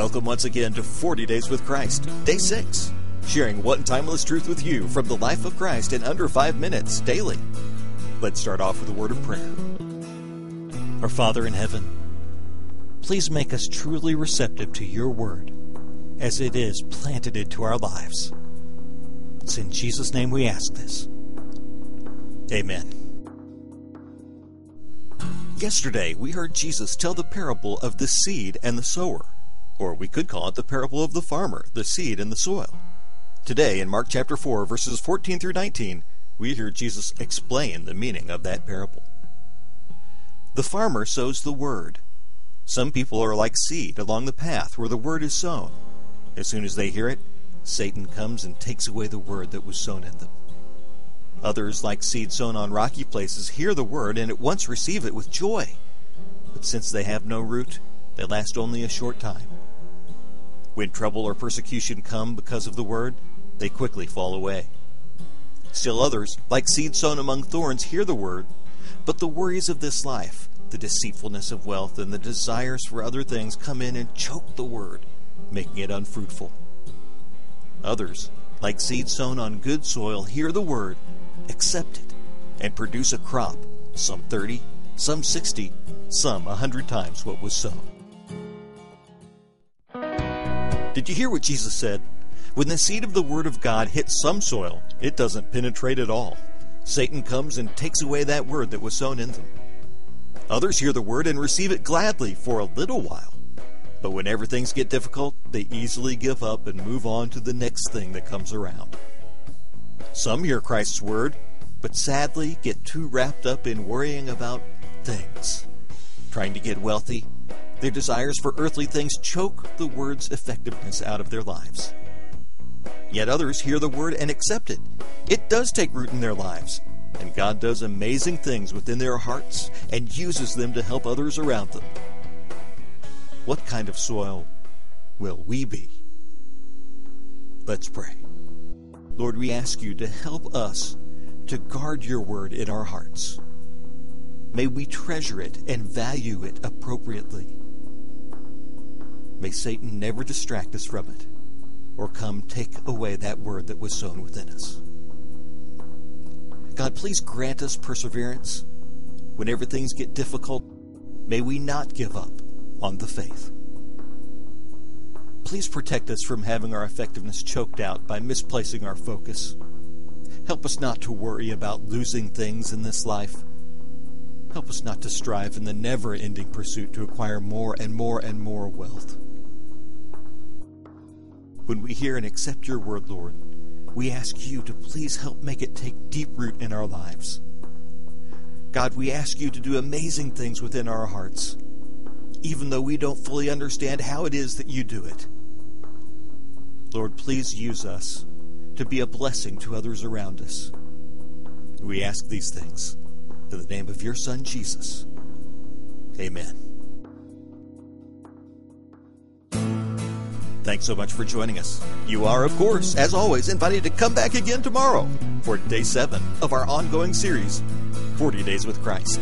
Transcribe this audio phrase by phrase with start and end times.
[0.00, 2.90] Welcome once again to 40 Days with Christ, Day 6,
[3.26, 7.00] sharing one timeless truth with you from the life of Christ in under 5 minutes
[7.00, 7.36] daily.
[8.22, 9.46] Let's start off with a word of prayer.
[11.02, 11.84] Our Father in heaven,
[13.02, 15.52] please make us truly receptive to your word
[16.18, 18.32] as it is planted into our lives.
[19.42, 21.08] It's in Jesus' name we ask this.
[22.50, 22.90] Amen.
[25.58, 29.26] Yesterday, we heard Jesus tell the parable of the seed and the sower,
[29.80, 32.76] or we could call it the parable of the farmer, the seed and the soil.
[33.46, 36.04] Today, in Mark chapter 4, verses 14 through 19,
[36.38, 39.02] we hear Jesus explain the meaning of that parable.
[40.54, 42.00] The farmer sows the word.
[42.66, 45.72] Some people are like seed along the path where the word is sown.
[46.36, 47.18] As soon as they hear it,
[47.64, 50.28] Satan comes and takes away the word that was sown in them.
[51.42, 55.14] Others, like seed sown on rocky places, hear the word and at once receive it
[55.14, 55.76] with joy.
[56.52, 57.78] But since they have no root,
[58.16, 59.59] they last only a short time.
[60.80, 63.14] When trouble or persecution come because of the word,
[63.58, 64.68] they quickly fall away.
[65.72, 68.46] Still others, like seed sown among thorns, hear the word,
[69.04, 73.22] but the worries of this life, the deceitfulness of wealth, and the desires for other
[73.22, 75.04] things come in and choke the word,
[75.52, 76.50] making it unfruitful.
[77.84, 78.30] Others,
[78.62, 80.96] like seed sown on good soil, hear the word
[81.50, 82.14] accept it,
[82.58, 83.58] and produce a crop,
[83.94, 84.62] some 30,
[84.96, 85.74] some 60,
[86.08, 87.99] some a 100 times what was sown.
[90.92, 92.00] Did you hear what Jesus said?
[92.54, 96.10] When the seed of the Word of God hits some soil, it doesn't penetrate at
[96.10, 96.36] all.
[96.82, 99.44] Satan comes and takes away that word that was sown in them.
[100.48, 103.32] Others hear the word and receive it gladly for a little while.
[104.02, 107.92] But whenever things get difficult, they easily give up and move on to the next
[107.92, 108.96] thing that comes around.
[110.12, 111.36] Some hear Christ's word,
[111.80, 114.60] but sadly get too wrapped up in worrying about
[115.04, 115.68] things.
[116.32, 117.24] Trying to get wealthy,
[117.80, 121.94] their desires for earthly things choke the word's effectiveness out of their lives.
[123.10, 124.78] Yet others hear the word and accept it.
[125.28, 126.80] It does take root in their lives,
[127.18, 131.70] and God does amazing things within their hearts and uses them to help others around
[131.70, 131.84] them.
[133.46, 134.46] What kind of soil
[135.18, 135.88] will we be?
[137.66, 138.16] Let's pray.
[139.16, 140.96] Lord, we ask you to help us
[141.46, 143.40] to guard your word in our hearts.
[144.52, 147.56] May we treasure it and value it appropriately.
[149.40, 151.26] May Satan never distract us from it
[151.96, 154.80] or come take away that word that was sown within us.
[156.74, 158.64] God, please grant us perseverance.
[159.36, 160.64] Whenever things get difficult,
[161.26, 162.32] may we not give up
[162.82, 163.50] on the faith.
[165.44, 169.56] Please protect us from having our effectiveness choked out by misplacing our focus.
[170.46, 173.36] Help us not to worry about losing things in this life.
[174.52, 178.20] Help us not to strive in the never ending pursuit to acquire more and more
[178.20, 179.16] and more wealth.
[181.70, 183.32] When we hear and accept your word, Lord,
[183.94, 187.42] we ask you to please help make it take deep root in our lives.
[188.72, 191.56] God, we ask you to do amazing things within our hearts,
[192.42, 195.28] even though we don't fully understand how it is that you do it.
[196.92, 198.26] Lord, please use us
[198.74, 200.72] to be a blessing to others around us.
[201.80, 202.96] We ask these things
[203.52, 205.06] in the name of your Son, Jesus.
[206.18, 206.69] Amen.
[210.70, 211.84] Thanks so much for joining us.
[212.06, 215.08] You are, of course, as always, invited to come back again tomorrow
[215.42, 217.60] for day seven of our ongoing series,
[218.18, 219.20] 40 Days with Christ.